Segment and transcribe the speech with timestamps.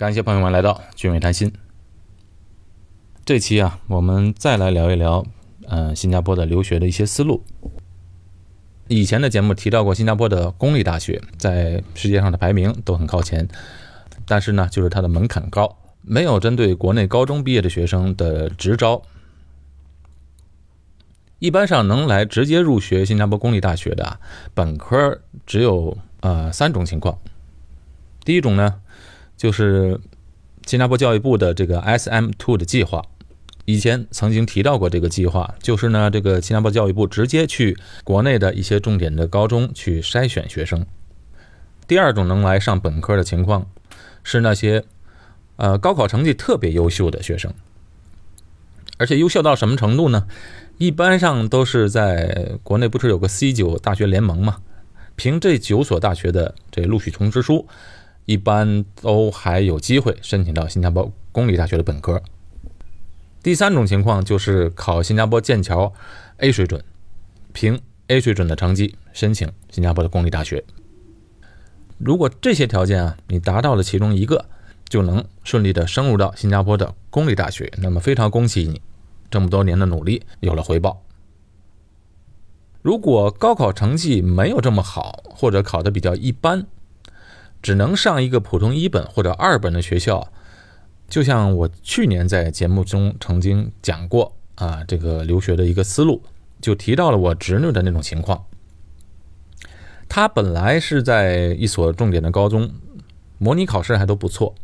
[0.00, 1.52] 感谢朋友们来到俊伟谈心。
[3.22, 5.26] 这期啊，我们再来聊一聊，
[5.66, 7.44] 呃，新加坡的留学的一些思路。
[8.88, 13.46] 以前的节目提到过，新加坡的公立大学在世界上的排名都很靠前，
[14.24, 19.02] 但是呢，就是它的门槛高，没有针对国内高中毕业的学生的直招。
[21.40, 24.18] 一般上能来直接入学新加坡公立大学的
[24.54, 27.18] 本科，只有呃三种情况。
[28.24, 28.80] 第一种呢。
[29.40, 29.98] 就是
[30.66, 33.02] 新加坡教育部的这个 SM2 的计划，
[33.64, 40.84] 以前曾经提到过这个计划，就是呢，这个新加坡教育部直接去国内的一些重点的高中去筛选学生。
[41.88, 43.66] 第二种能来上本科的情况，
[44.22, 44.84] 是那些
[45.56, 47.54] 呃高考成绩特别优秀的学生，
[48.98, 50.26] 而且优秀到什么程度呢？
[50.76, 54.58] 一般上都是在国内不是有个 C 九大学联盟嘛，
[55.16, 57.66] 凭这九所大学的这录取通知书。
[58.30, 62.22] 一般都还有机会申请到新加坡公立大学的本科。
[63.42, 65.92] 第三种情况就是考新加坡剑桥
[66.36, 66.84] A 水准，
[67.52, 70.62] 凭 A 水准的成绩申请新加坡的公立大学。
[71.98, 74.44] 如果这些条件啊你达到了其中一个，
[74.88, 77.72] 就能顺利的升入到新加坡的公立大学。
[77.78, 78.80] 那么非常恭喜你，
[79.28, 81.02] 这么多年的努力有了回报。
[82.80, 86.68] 如果高考成绩没有这么好，或者考的比较一般。
[87.62, 90.32] 只能上一个普通一本或者二本的学校，
[91.08, 96.22] 就像我去年在节目中曾经讲过啊，这个留学的一个思路，
[96.60, 98.46] 就提到了我侄女的那种情况。
[100.08, 102.70] 她本来是在一所重点的高中，
[103.36, 104.54] 模拟考试还都不错，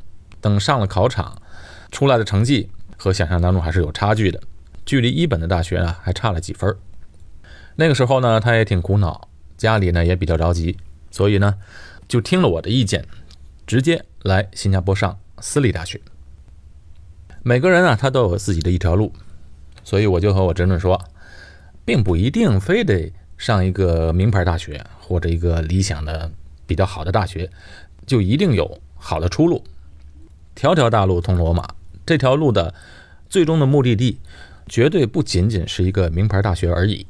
[0.40, 1.40] 等上了考场，
[1.92, 4.40] 出来的成绩和想象当中还是有差距的，
[4.86, 6.74] 距离一本的大学呢还差了几分。
[7.74, 10.78] 那个时候呢，她也挺苦恼，家里呢也比较着急，
[11.10, 11.56] 所以呢。
[12.08, 13.04] 就听了我的意见，
[13.66, 16.00] 直接来新加坡上私立大学。
[17.42, 19.12] 每个人啊，他都有自己的一条路，
[19.82, 21.00] 所以我就和我侄女说，
[21.84, 26.30] 并不一定非得上一个名牌大学或者一个理想的、
[26.66, 27.50] 比较好的大学，
[28.06, 29.64] 就一定有好的出路。
[30.54, 31.68] 条条大路通罗马，
[32.04, 32.72] 这条路的
[33.28, 34.18] 最终的目的地，
[34.68, 37.06] 绝对不仅仅是一个名牌大学而已。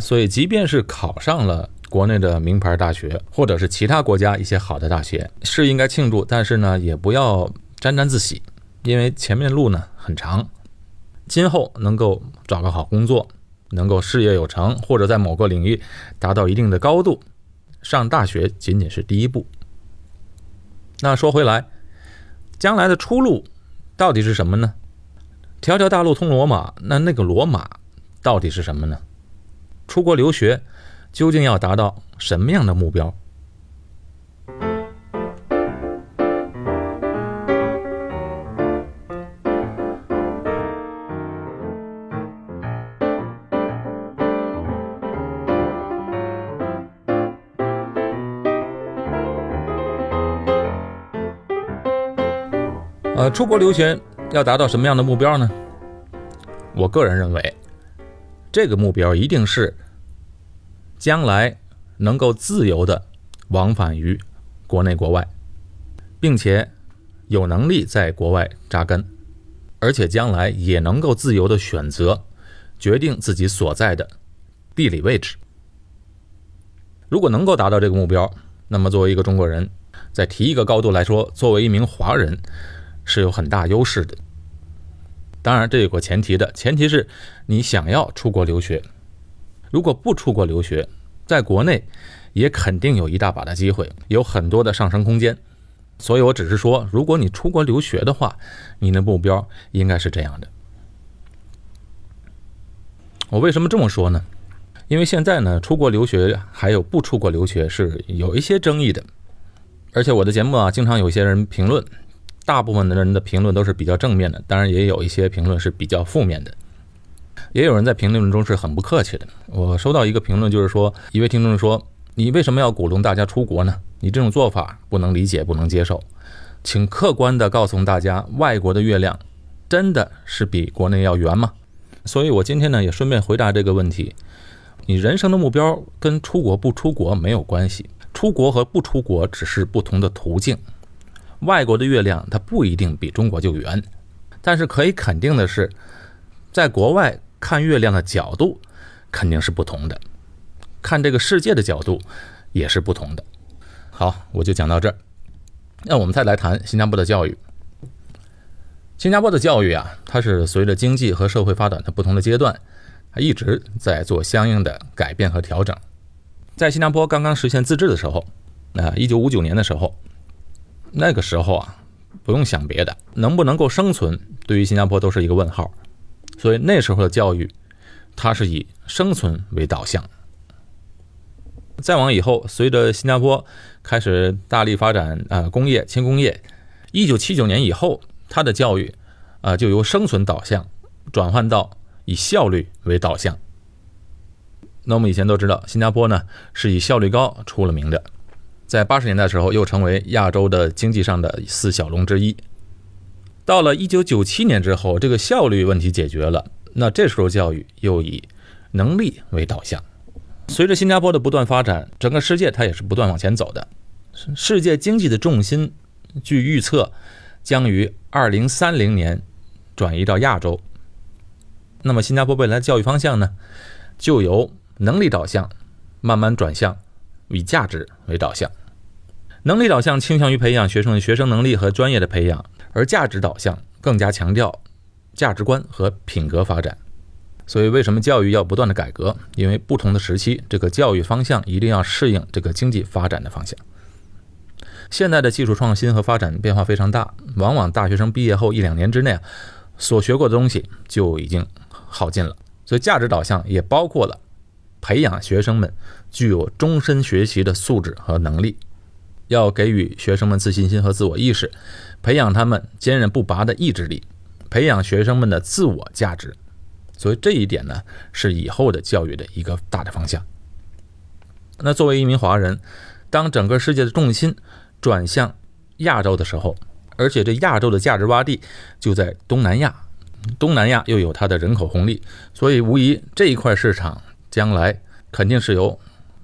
[0.00, 1.70] 所以，即便是考上了。
[1.90, 8.40] 国内的名牌大学，或者是其他国家一些好的大学，是应该庆祝，但是呢，也不要沾沾自喜，
[8.84, 10.48] 因为前面路呢很长。
[11.26, 13.26] 今后能够找个好工作，
[13.70, 15.82] 能够事业有成，或者在某个领域
[16.20, 17.20] 达到一定的高度，
[17.82, 19.44] 上大学仅仅是第一步。
[21.00, 21.66] 那说回来，
[22.58, 23.44] 将来的出路
[23.96, 24.74] 到底是什么呢？
[25.60, 27.68] 条条大路通罗马，那那个罗马
[28.22, 29.00] 到底是什么呢？
[29.88, 30.62] 出国留学。
[31.12, 33.12] 究竟要达到什么样的目标？
[53.16, 53.98] 呃，出国留学
[54.32, 55.50] 要达到什么样的目标呢？
[56.74, 57.54] 我个人认为，
[58.50, 59.74] 这个目标一定是。
[61.00, 61.58] 将来
[61.96, 63.06] 能够自由的
[63.48, 64.20] 往返于
[64.66, 65.26] 国内国外，
[66.20, 66.70] 并且
[67.28, 69.02] 有能力在国外扎根，
[69.78, 72.22] 而且将来也能够自由的选择
[72.78, 74.06] 决定自己所在的
[74.74, 75.36] 地理位置。
[77.08, 78.30] 如果能够达到这个目标，
[78.68, 79.70] 那么作为一个中国人，
[80.12, 82.38] 在提一个高度来说，作为一名华人
[83.06, 84.14] 是有很大优势的。
[85.40, 87.08] 当然，这有个前提的，前提是
[87.46, 88.82] 你想要出国留学。
[89.70, 90.88] 如果不出国留学，
[91.26, 91.84] 在国内
[92.32, 95.36] 也肯定有一大把的机会，有很多的上升空间。
[95.98, 98.36] 所以我只是说，如果你出国留学的话，
[98.78, 100.48] 你的目标应该是这样的。
[103.28, 104.24] 我为什么这么说呢？
[104.88, 109.04] 因为现在呢，出国留学还有不出国留学是有一些争议的，
[109.92, 111.84] 而且我的节目啊，经常有些人评论，
[112.44, 116.52] 大部分的人的评论都是比较正面的，当然也有一些评论是比较负面的。
[117.52, 119.26] 也有人在评论中是很不客气的。
[119.46, 123.74] 我收到一个评论，就是说一位听众说：“你为什么要鼓动大家出国呢？
[124.00, 126.02] 你这种做法不能理解，不能接受。
[126.62, 129.18] 请客观的告诉大家，外国的月亮
[129.68, 131.52] 真的是比国内要圆吗？”
[132.06, 134.14] 所以，我今天呢也顺便回答这个问题：
[134.86, 140.56] 你人生的目标跟出国不出国没有关系，出国和不出国只是不同的途径。
[141.40, 143.82] 外国的月亮它不一定比中国就圆，
[144.40, 145.70] 但是可以肯定的是，
[146.52, 147.18] 在国外。
[147.40, 148.60] 看月亮的角度
[149.10, 149.98] 肯定是不同的，
[150.80, 152.00] 看这个世界的角度
[152.52, 153.24] 也是不同的。
[153.90, 154.96] 好，我就讲到这儿。
[155.84, 157.36] 那我们再来谈新加坡的教育。
[158.98, 162.60] 新加坡的教育啊，它是随着经济和社会发展的不同的阶段，
[163.12, 165.74] 它一直在做相应的改变和调整。
[166.54, 168.26] 在新加坡刚刚实现自治的时候，
[168.74, 169.96] 啊，一九五九年的时候，
[170.92, 171.76] 那个时候啊，
[172.22, 175.72] 不用想别的，能不能够生存，对于新加坡都是一个问号。
[176.40, 177.50] 所以那时候的教育，
[178.16, 180.02] 它是以生存为导向。
[181.82, 183.44] 再往以后，随着新加坡
[183.82, 186.42] 开始大力发展啊工业轻工业，
[186.92, 188.00] 一九七九年以后，
[188.30, 188.94] 它的教育
[189.42, 190.66] 啊就由生存导向
[191.12, 191.76] 转换到
[192.06, 193.38] 以效率为导向。
[194.84, 196.22] 那我们以前都知道，新加坡呢
[196.54, 198.02] 是以效率高出了名的，
[198.66, 202.34] 在八十年代的时候又成为亚洲的经济上的四小龙之一。
[203.50, 208.22] 到了一九九七年之后，这个效率问题解决了，那这时候教育又以
[208.70, 209.82] 能力为导向。
[210.46, 213.66] 随着新加坡的不断发展，整个世界它也是不断往前走的。
[214.36, 215.72] 世界经济的重心，
[216.22, 216.92] 据预测
[217.42, 219.20] 将于二零三零年
[219.74, 220.60] 转移到亚洲。
[221.82, 223.30] 那么，新加坡未来的教育方向呢，
[223.98, 225.50] 就由能力导向
[226.00, 226.78] 慢慢转向
[227.26, 228.48] 以价值为导向。
[229.42, 234.62] 能力导向倾向于培养学生的学生能力和专业的培养，而价值导向更加强调
[235.14, 236.76] 价值观和品格发展。
[237.46, 239.16] 所以，为什么教育要不断的改革？
[239.34, 243.58] 因为不同的时期，这个教育方向一定要适应这个经济发展的方向。
[244.88, 249.22] 现在的技术创新和发展变化非常大，往往大学生毕业后一两年之内啊，
[249.76, 252.36] 所学过的东西就已经耗尽了。
[252.64, 254.20] 所以，价值导向也包括了
[254.80, 255.72] 培养学生们
[256.08, 258.56] 具有终身学习的素质和能力，
[259.30, 261.52] 要给予学生们自信心和自我意识，
[262.02, 264.02] 培养他们坚韧不拔的意志力，
[264.50, 266.34] 培养学生们的自我价值。
[266.98, 267.80] 所以这一点呢，
[268.12, 270.20] 是以后的教育的一个大的方向。
[271.60, 272.58] 那作为一名华人，
[273.08, 274.34] 当整个世界的重心
[274.80, 275.32] 转向
[275.76, 276.56] 亚洲的时候，
[276.96, 278.40] 而且这亚洲的价值洼地
[278.80, 279.72] 就在东南亚，
[280.40, 282.02] 东南亚又有它的人口红利，
[282.34, 285.78] 所以无疑这一块市场将来肯定是由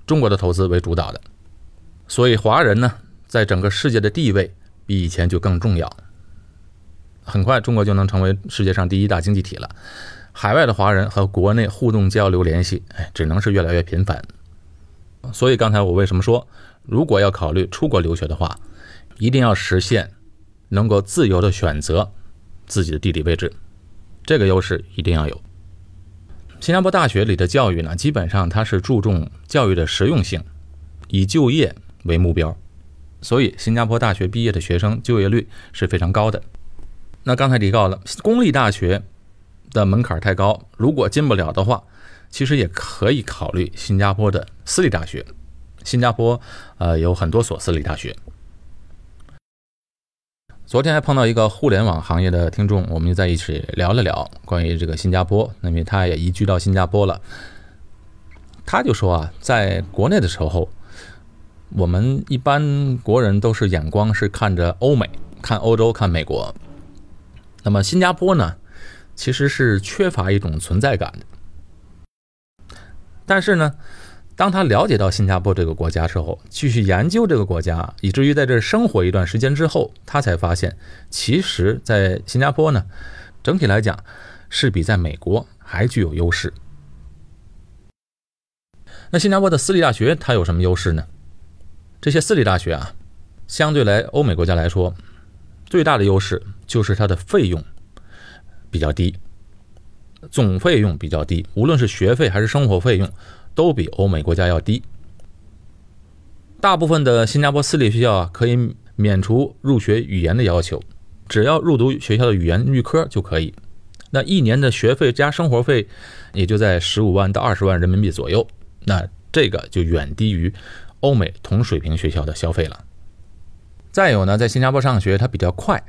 [0.04, 1.20] 中国的投资为主导的。
[2.08, 2.92] 所以华人呢，
[3.26, 4.54] 在整个世界的地位
[4.86, 5.96] 比以前就更重要。
[7.22, 9.68] 很快，中国就能成为世界上第一大经济体了。
[10.32, 14.22] 海外的华人和国内互动交流联系，哎，只能是越来越频繁。
[15.32, 16.46] 所以刚才我为什么说，
[16.84, 18.56] 如果要考虑出国留学的话，
[19.18, 20.12] 一定要实现
[20.68, 22.12] 能够自由的选择
[22.66, 23.52] 自己的地理位置，
[24.24, 25.40] 这个优势一定要有。
[26.60, 30.44] 新加坡大学里的教育呢，基本上它是注重教育的实用性，
[31.08, 31.74] 以就业
[32.06, 32.56] 为目标，
[33.20, 36.42] 所以新加坡大学毕业的学生就业率是非常高的。
[37.24, 39.02] 那刚才提到了公立大学。
[39.72, 41.82] 的门槛太高，如果进不了的话，
[42.30, 45.26] 其实也可以考虑新加坡的私立大学。
[45.84, 46.40] 新加坡
[46.78, 48.16] 呃有很多所私立大学。
[50.64, 57.20] 昨天还碰到一个互联网行业的听众，我们就在一起聊了聊关于这个新加坡，因为他也移居到新加坡了。
[58.64, 60.70] 他就说啊，在国内的时候，
[61.70, 65.10] 我们一般国人都是眼光是看着欧美，
[65.42, 66.54] 看欧洲，看美国。
[67.62, 68.56] 那么新加坡呢？
[69.16, 72.76] 其实是缺乏一种存在感的，
[73.24, 73.74] 但是呢，
[74.36, 80.76] 当他了解到新加坡这个国家之后，继续研究这个国家，以至于在这生活一段时间之后，他才发现，
[81.08, 82.84] 其实，在新加坡呢，
[83.42, 83.98] 整体来讲
[84.50, 86.52] 是比在美国还具有优势。
[89.10, 91.06] 那新加坡的私立大学它有什么优势呢？
[92.00, 92.94] 这些私立大学啊，
[93.46, 94.94] 相对来欧美国家来说，
[95.64, 97.62] 最大的优势就是它的费用。
[98.68, 99.14] 比较低，
[100.30, 103.08] 总费用比较低，无论是学费还是生活费用，
[103.54, 104.82] 都比欧美国家要低。
[106.60, 110.82] 大部分的新加坡私立学校啊，可以免除入学语言的要求，
[111.26, 113.54] 只要入读学校的语言预科就可以。
[114.10, 115.86] 那一年的学费加生活费，
[116.34, 118.46] 也就在十五万到二十万人民币左右。
[118.84, 120.52] 那这个就远低于
[121.00, 122.84] 欧美同水平学校的消费了。
[123.92, 125.82] 再有呢，在新加坡上学它比较快。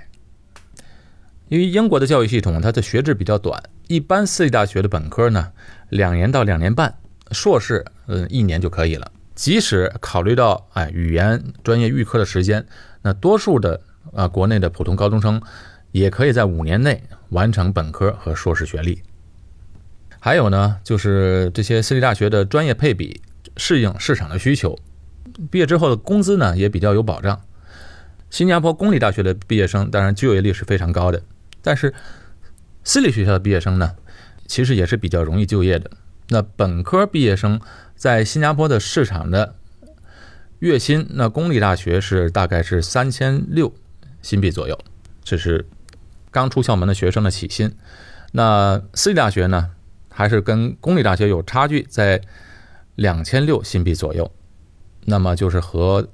[1.50, 5.54] 因为英国的教育系统，它的学制比较短，一般私立大学的本科呢，
[5.90, 6.94] 两年到两年半，
[7.32, 9.10] 硕士，嗯，一年就可以了。
[9.34, 12.66] 即使考虑到哎语言专业预科的时间，
[13.02, 13.80] 那多数的
[14.14, 15.42] 啊国内的普通高中生，
[15.92, 19.02] 也可以在五年内完成本科和硕士学历。
[20.20, 23.22] 还有呢，就是这些私立大学的专业配比
[23.56, 24.78] 适应市场的需求，
[25.50, 27.41] 毕业之后的工资呢也比较有保障。
[28.29, 31.22] 新加坡公立大学的毕业生，当然就业率是非常高的。
[31.62, 31.93] 但是，
[32.84, 33.96] 私立学校的毕业生呢，
[34.46, 35.89] 其实也是比较容易就业的。
[36.29, 37.60] 那本科毕业生
[37.96, 39.55] 在新加坡的市场的
[40.60, 43.74] 月薪，那公立大学是大概是三千六
[44.22, 44.77] 新币左右，
[45.24, 45.65] 这是
[46.29, 47.74] 刚出校门的学生的起薪。
[48.34, 49.69] 那私立大学呢，
[50.10, 52.22] 还是跟公立大学有差距，在
[52.96, 54.29] 两千六新币左右，
[55.10, 56.10] 那么就是合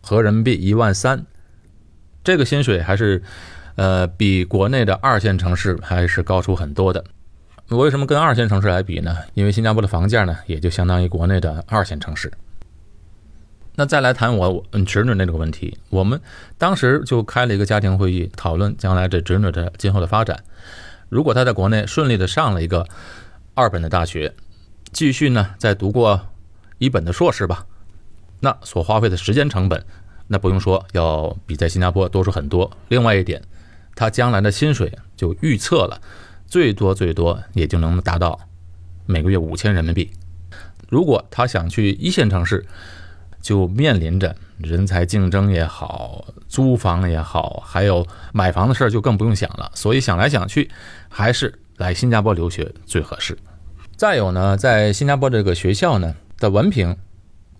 [0.00, 1.26] 合人民币一万三，
[2.22, 3.20] 这个薪水还是
[3.74, 7.04] 呃比国内的二线城市还是高出很多的。
[7.70, 9.16] 我为什么跟二线城市来比呢？
[9.34, 12.32] 因为新加坡的房价呢，也就相当于国内的二线城市。
[13.74, 16.20] 那再来谈我侄女那个问题，我们
[16.56, 20.38] 当时就开了一个家庭会议，讨论将来这侄女的今后的发展。
[21.08, 22.86] 如果她在国内顺利的上了一个
[23.54, 24.32] 二本的大学，
[24.92, 26.28] 继续呢再读过
[26.78, 27.66] 一本的硕士吧，
[28.44, 29.82] 那所花费的时间成本，
[30.26, 32.70] 那不用说，要比在新加坡多出很多。
[32.88, 33.42] 另外一点，
[33.94, 35.98] 他将来的薪水就预测了。
[36.46, 38.38] 最多最多也就能达到
[39.06, 40.10] 每个月五千人民币。
[40.90, 42.66] 如果他想去一线城市，
[43.40, 49.70] 就面临着人才竞争也好，租房也好，还有买房的事儿就更不用想了。
[49.74, 50.70] 所以想来想去，
[51.08, 53.36] 还是来新加坡留学最合适。
[53.96, 56.94] 再有呢，在新加坡这个学校呢的文凭，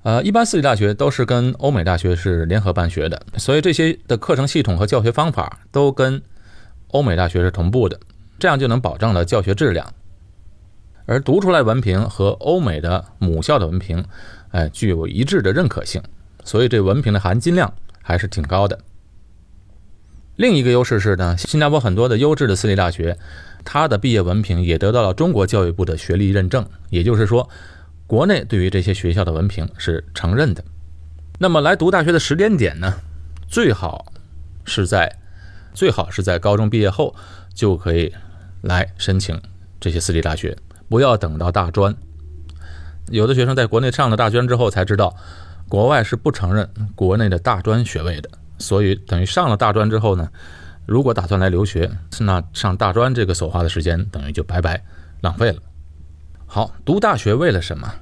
[0.05, 6.21] 呃，一般私立大学都是跟欧美大学是联合办学的，所以这些的课程系统和教学方法都跟
[6.89, 7.99] 欧美大学是同步的。
[8.39, 9.95] 这样就能保证了教学质量，
[11.07, 14.05] 而读出来文凭和欧美的母校的文凭，
[14.51, 16.03] 哎，具有一致的认可性，
[16.45, 18.79] 所以这文凭的含金量还是挺高的。
[20.37, 23.17] 另一个优势是呢，新加坡很多的优质的私立大学，
[23.65, 27.49] 它的毕业文凭也得到了中国教育部的学历认证，也就是说，
[28.07, 30.65] 国内对于这些学校的文凭是承认的。
[31.39, 32.95] 那么来读大学的时间点呢，
[33.49, 34.13] 最好
[34.65, 35.19] 是在
[35.73, 37.15] 最好是在高中毕业后
[37.55, 38.15] 就可以。
[38.65, 39.39] 来申请
[39.79, 40.57] 这些私立大学，
[40.89, 41.95] 不要等到大专。
[43.11, 45.15] 有的学生在国内上了大专之后才知道，
[45.69, 48.31] 国外是不承认国内的大专学位的。
[48.59, 50.27] 所以等于上了大专之后呢，
[50.87, 54.83] 如果打算来留学，那上大专这个所花的时间等于就白白
[55.21, 55.59] 浪费了。
[56.55, 57.93] 好，读大学为了什么？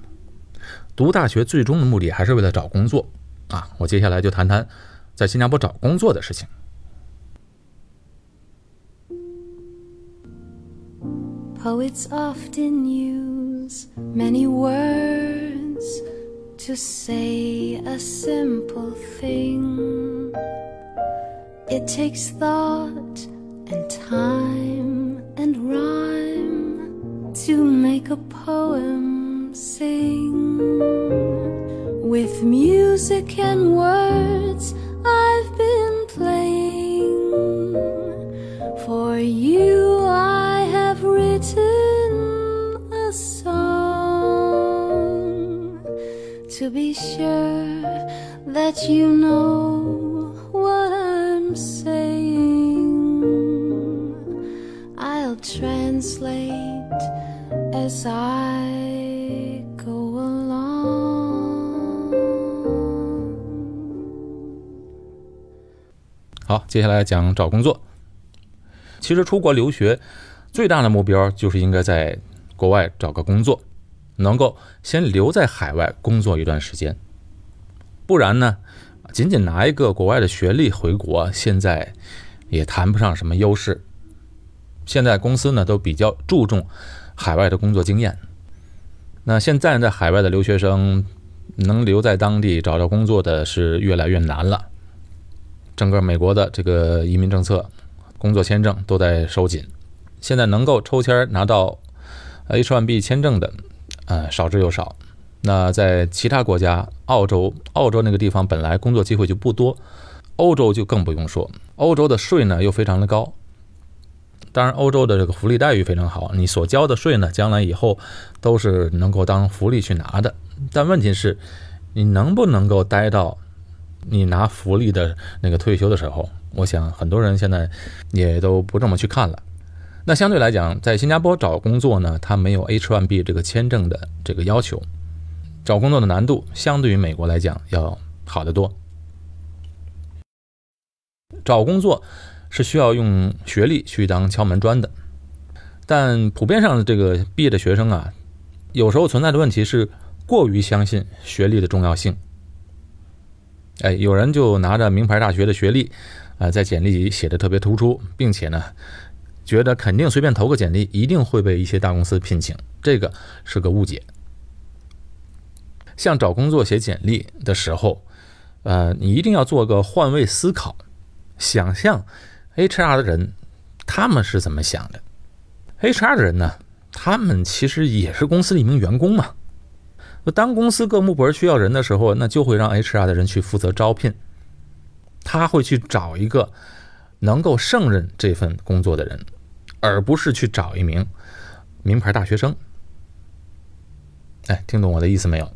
[0.95, 3.09] 读大学最终的目的还是为了找工作
[3.49, 3.71] 啊！
[3.79, 4.69] 我接下来就谈谈
[5.15, 6.47] 在新加坡找工作的事情。
[11.65, 16.03] Poets often use many words
[16.59, 20.31] to say a simple thing.
[21.71, 23.27] It takes thought
[23.71, 27.65] and time and rhyme to
[32.33, 34.75] With music and words,
[35.05, 37.29] I've been playing
[38.87, 39.99] for you.
[40.07, 41.61] I have written
[42.91, 43.53] a song
[46.57, 47.83] To be sure
[48.47, 52.65] that you know what I'm saying.
[54.97, 57.03] I'll translate
[57.75, 59.02] as I
[66.53, 67.81] 好，接下来讲找工作。
[69.01, 69.99] 其实出国留学
[70.53, 72.19] 最大的目标就是应该在
[72.57, 73.63] 国外找个工作。
[74.17, 76.95] 能够先留在海外工作一段时间，
[78.07, 78.59] 不然呢，
[79.15, 81.95] 仅仅拿一个国外的学历回国，现在
[82.51, 83.83] 也谈不上什么优势。
[84.85, 86.67] 现在公司呢都比较注重
[87.15, 88.19] 海外的工作经验。
[89.25, 91.07] 那现在在海外的留学生
[91.57, 94.67] 能留在当地找到工作的是越来越难了。
[95.83, 97.69] 整个美国的这个移民政策、
[98.17, 99.67] 工作签证都在收紧，
[100.21, 101.77] 现在能够抽签拿到
[102.49, 103.53] H1B 签证的。
[104.05, 104.95] 呃，少之又少。
[105.41, 109.77] 那在其他国家，澳洲，澳洲那个地方本来工作机会就不多，
[110.37, 111.51] 欧洲就更不用说。
[111.75, 113.33] 欧洲的税呢又非常的高，
[114.53, 117.99] 当然欧洲的这个福利待遇非常好，你所交的税呢，将来以后
[118.41, 120.33] 都是能够当福利去拿的。
[120.73, 121.37] 但问题是，
[121.95, 123.39] 你能不能够待到
[124.07, 126.29] 你拿福利的那个退休的时候？
[126.55, 127.71] 我想很多人现在
[128.11, 129.43] 也都不这么去看了。
[130.05, 134.83] 那相对来讲，在新加坡找工作呢，它没有 H1B 这个签证的这个要求，
[135.65, 138.71] 找工作的难度相对于美国来讲要好得多。
[141.45, 142.03] 找工作
[142.51, 144.91] 是需要用学历去当敲门砖的，
[145.87, 148.13] 但普遍上的这个毕业的学生啊，
[148.73, 149.89] 有时候存在的问题是
[150.27, 152.15] 过于相信学历的重要性。
[153.81, 155.91] 哎，有人就拿着名牌大学的学历，
[156.39, 158.63] 啊，在简历里写的特别突出，并且呢。
[159.45, 163.13] 觉得肯定随便投个简历，一定会被一些大公司聘请，这个
[163.45, 164.01] 是个误解。
[165.97, 168.05] 像找工作写简历的时候，
[168.63, 170.77] 呃，你一定要做个换位思考，
[171.39, 172.07] 想象
[172.55, 173.33] HR 的人
[173.85, 175.03] 他们是怎么想的。
[175.81, 176.53] HR 的人呢，
[176.93, 179.35] 他们其实也是公司的一名员工嘛。
[180.31, 184.15] 当公司各部门需要人的时候，那就会让 HR 的人去负责招聘，
[185.25, 186.53] 他会去找一个
[187.19, 189.27] 能够胜任这份工作的人，
[189.81, 191.05] 而不是去找一名
[191.83, 192.55] 名牌大学生。
[194.47, 195.53] 哎，听懂我的意思没有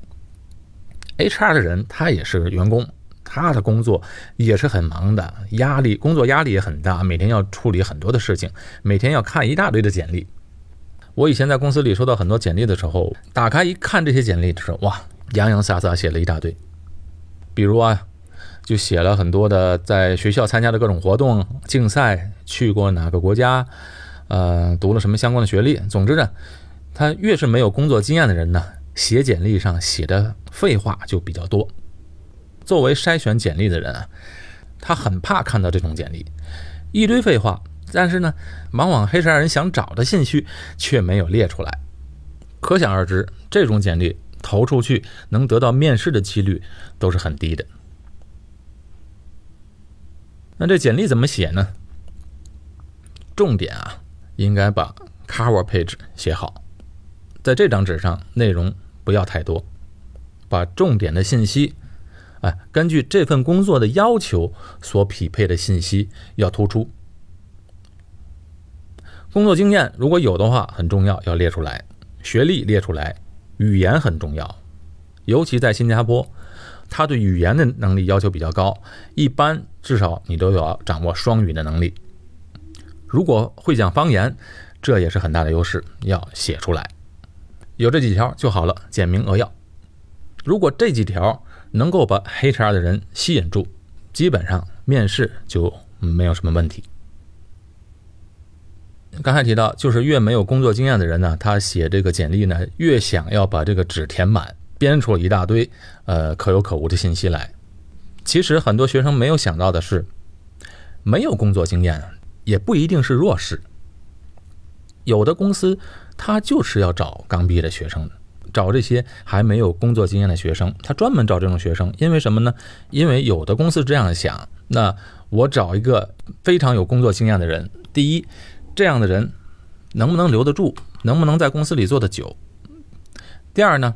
[1.18, 2.88] ？HR 的人他也是员工，
[3.24, 4.02] 他的工作
[4.36, 8.50] 也是很忙的，压力工作压力也很大，每天要处理很多的事情，
[8.82, 10.26] 每天要看一大堆的简历。
[11.16, 15.00] 我以前在公司里收到很多简历的时候，打开一看这些简历的时候，哇，
[15.32, 16.54] 洋洋洒洒写了一大堆。
[17.54, 18.06] 比如啊，
[18.66, 23.66] 就写了很多的在学校参加的各种活动、竞赛，去过哪个国家，
[24.28, 25.78] 呃，读了什么相关的学历。
[25.88, 26.28] 总之呢，
[26.92, 28.62] 他越是没有工作经验的人呢，
[28.94, 31.66] 写简历上写的废话就比较多。
[32.62, 34.06] 作为筛选简历的人啊，
[34.82, 36.26] 他很怕看到这种简历，
[36.92, 37.62] 一堆废话。
[37.96, 38.34] 但是呢，
[38.72, 40.44] 往往黑山人想找的信息
[40.76, 41.80] 却没有列出来，
[42.60, 46.62] 可想而知，这种简历投出去能得到面试的几率
[46.98, 47.64] 都是很低的。
[50.58, 51.68] 那这简历怎么写呢？
[53.34, 54.02] 重点啊，
[54.36, 54.94] 应该把
[55.26, 56.62] cover page 写好，
[57.42, 58.74] 在这张纸上内容
[59.04, 59.64] 不要太多，
[60.50, 61.74] 把重点的信息，
[62.42, 66.90] 哎，根据这份工作的要求所匹配的信息要突出。
[69.32, 71.78] 工作经验如果有的话很重要，要列出来；
[72.22, 73.14] 学历列出来，
[73.58, 74.56] 语言很重要，
[75.26, 76.26] 尤其在新加坡，
[76.88, 78.76] 他对语言的能力要求比较高，
[79.14, 81.94] 一般至少你都要掌握双语的能力。
[83.06, 84.34] 如果会讲方言，
[84.80, 86.88] 这也是很大的优势，要写出来。
[87.76, 89.52] 有这几条就好了，简明扼要。
[90.44, 93.66] 如果这几条能够把 HR 的人吸引住，
[94.12, 96.82] 基本上面试就没有什么问题。
[99.22, 105.68] 刚才提到，就是越没有工作经验的人呢，他写这个简历呢，越想要把这个纸填满，编出一大堆
[106.04, 107.52] 呃可有可无的信息来。
[108.24, 110.04] 其实很多学生没有想到的是，
[111.02, 112.02] 没有工作经验
[112.44, 113.62] 也不一定是弱势。
[115.04, 115.78] 有的公司
[116.16, 118.10] 他就是要找刚毕业的学生，
[118.52, 122.52] 找这些还没有工作经验的学生，他专门找这种学生，因为什么呢？
[122.90, 124.94] 因为有的公司这样想，那
[125.30, 126.14] 我找一个
[126.44, 128.26] 非常有工作经验的人，第一。
[128.76, 129.32] 这样的人
[129.94, 130.76] 能不能留得住？
[131.02, 132.36] 能不能在公司里做得久？
[133.54, 133.94] 第二呢，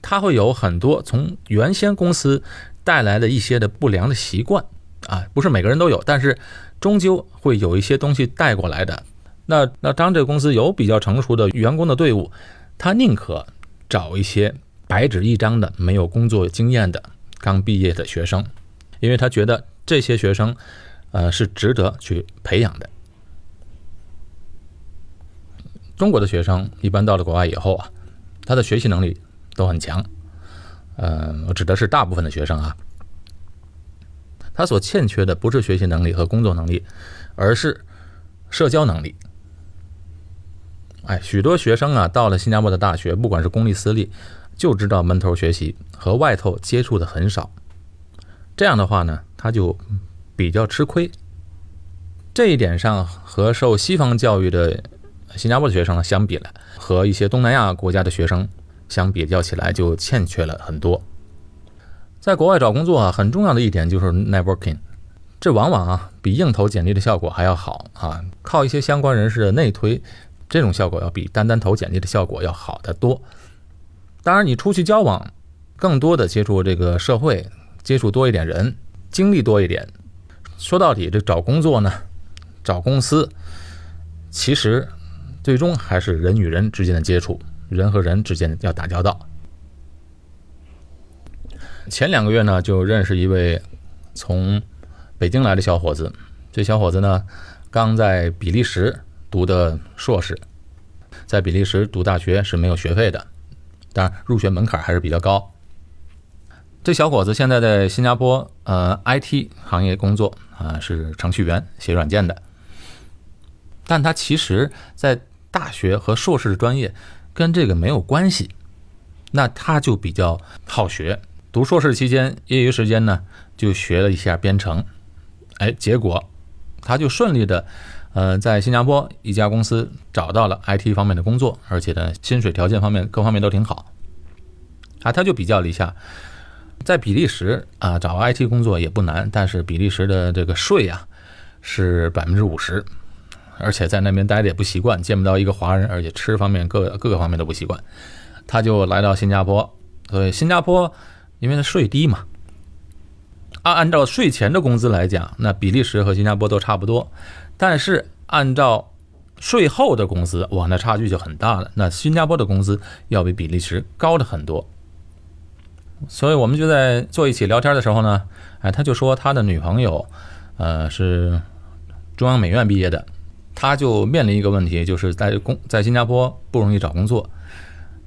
[0.00, 2.42] 他会有很多从原先公司
[2.84, 4.64] 带来的一些的不良的习惯
[5.06, 6.38] 啊，不是每个人都有，但是
[6.80, 9.02] 终究会有一些东西带过来的。
[9.46, 12.30] 那那当这个公司有比较成熟的员工的队伍，
[12.78, 13.44] 他宁可
[13.88, 14.54] 找一些
[14.86, 17.02] 白纸一张的没有工作经验的
[17.38, 18.44] 刚毕业的学生，
[19.00, 20.54] 因为他觉得这些学生
[21.10, 22.88] 呃是值得去培养的。
[26.00, 27.90] 中国的学生一般到了国外以后啊，
[28.46, 29.20] 他的学习能力
[29.54, 30.02] 都很强。
[30.96, 32.74] 呃，我指的是大部分的学生啊，
[34.54, 36.82] 他所欠缺的不是学习能力和工作能力，
[37.34, 37.84] 而是
[38.48, 39.14] 社交能力。
[41.04, 44.10] 哎，许多学生啊，到了新加坡的大学，不管是公立私立，
[44.56, 47.52] 就知道闷头学习，和外头接触的很少。
[48.56, 49.76] 这样的话呢，他就
[50.34, 51.10] 比较吃亏。
[52.32, 54.82] 这一点上和受西方教育的。
[55.36, 58.48] 新加坡的学生呢相比来，和一些东南亚国家的学生
[58.88, 61.00] 相比较起来，就欠缺了很多。
[62.20, 64.76] 在国外找工作啊，很重要的一点就是 networking，
[65.40, 68.20] 这往往啊比硬投简历的效果还要好啊。
[68.42, 70.02] 靠一些相关人士的内推，
[70.48, 73.22] 这种效果要比单单投简历的效果要好得多。
[74.22, 75.32] 当然，你出去交往，
[75.76, 77.48] 更多的接触这个社会，
[77.82, 78.76] 接触多一点人，
[79.10, 79.88] 经历多一点。
[80.58, 81.90] 说到底，这找工作呢，
[82.62, 83.30] 找公司，
[84.30, 84.86] 其实。
[85.42, 89.26] 最终还是人与人之间的接触，人和人之间要打交道。
[91.88, 93.60] 前两个月呢，就认识一位
[94.14, 94.62] 从
[95.18, 96.12] 北京来的小伙子。
[96.52, 97.24] 这小伙子呢，
[97.70, 99.00] 刚在比利时
[99.30, 100.38] 读的硕士，
[101.26, 103.26] 在比利时读大学是没有学费的，
[103.92, 105.52] 当然入学门槛还是比较高。
[106.84, 112.42] 这小伙子现在在新加坡呃 IT 行业工作啊，是程序员，写软件的。
[113.86, 116.94] 但他其实，在大学和硕士专业
[117.32, 118.50] 跟这个没有关系，
[119.32, 121.20] 那他就比较好学。
[121.52, 123.22] 读硕士期间，业余时间呢
[123.56, 124.84] 就学了一下编程，
[125.58, 126.28] 哎，结果
[126.80, 127.66] 他就顺利的，
[128.12, 133.92] 呃，在新加坡一家公司找到了 IT 方面的工作，而且呢，薪水条件方面各方面都挺好。
[135.02, 135.94] 啊，他就比较了一下，
[136.84, 141.08] 在比利时啊找 IT 工作也不难，但是比利时的这个税啊
[141.60, 142.84] 是百分之五十，
[143.60, 147.78] 而且在那边待着也不习惯，见不到一个华人，而且吃方面各各个方面都不习惯，
[148.46, 149.76] 他就来到新加坡。
[150.10, 150.92] 所以新加坡
[151.38, 152.24] 因为它税低嘛，
[153.62, 157.12] 按按照税前的工资来讲，那比利时和新加坡都差不多，
[157.56, 158.92] 但是按照
[159.38, 161.70] 税后的工资，哇，那差距就很大了。
[161.74, 164.68] 那新加坡的工资要比比利时高的很多。
[166.08, 168.22] 所以我们就在坐一起聊天的时候呢，
[168.60, 170.06] 哎，他就说他的女朋友，
[170.56, 171.40] 呃，是
[172.16, 173.06] 中央美院毕业的，
[173.60, 177.28] 他就面临一个问题，就是在工在新加坡不容易找工作，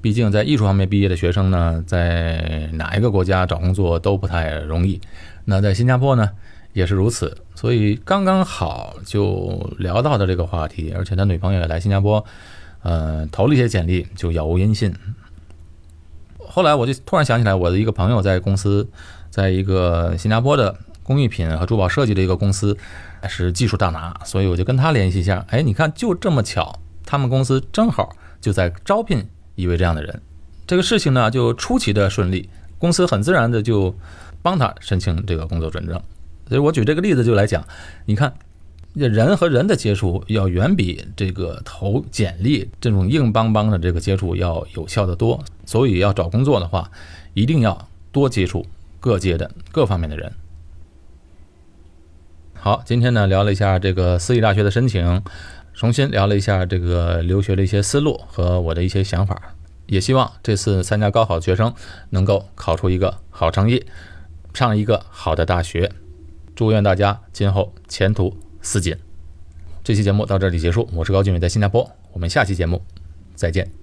[0.02, 5.00] 毕竟在艺术方面毕业的学生呢，在哪一个国家找工作都不太容易，
[5.46, 6.28] 那在新加坡呢
[6.74, 12.26] 也是如此，所以刚刚好就聊到的这个话题，而且他女朋友也来新加坡，
[12.82, 14.92] 呃，投了一些简历，就杳无音信。
[16.40, 18.90] 后来我就突然想起来，我的一个朋友在公司，
[19.30, 22.76] 在一个新加坡的工艺品和珠宝设计的一个公司，
[23.28, 25.46] 是技术大拿，所以我就跟他联系一下。
[25.50, 30.22] 哎，你看，就这么巧，他们公司正好就在招聘一位这样的人，
[30.66, 33.96] 这个事情呢就出奇的顺利，公司很自然的就
[34.42, 36.02] 帮他申请这个工作准证。
[36.48, 37.64] 所以我举这个例子就来讲，
[38.06, 38.34] 你看。
[38.96, 46.92] 人和人的接触要远比这个投简历这种硬邦邦的这个接触要有效的多，所以要找工作的话，
[47.34, 48.64] 一定要多接触
[49.00, 50.32] 各界的各方面的人。
[52.64, 55.22] 好，今天呢聊了一下这个私立大学的申请，
[55.74, 59.54] 重新聊了一下这个留学的一些思路和我的一些想法，
[59.86, 61.74] 也希望这次参加高考的学生
[62.12, 63.86] 能够考出一个好成绩，
[64.54, 65.92] 上一个好的大学。
[66.56, 68.34] 祝愿大家今后前途。
[68.62, 68.96] 似锦，
[69.84, 70.88] 这期节目到这里结束。
[70.94, 71.92] 我是高俊伟，在新加坡。
[72.14, 72.82] 我们下期节目
[73.36, 73.83] 再见。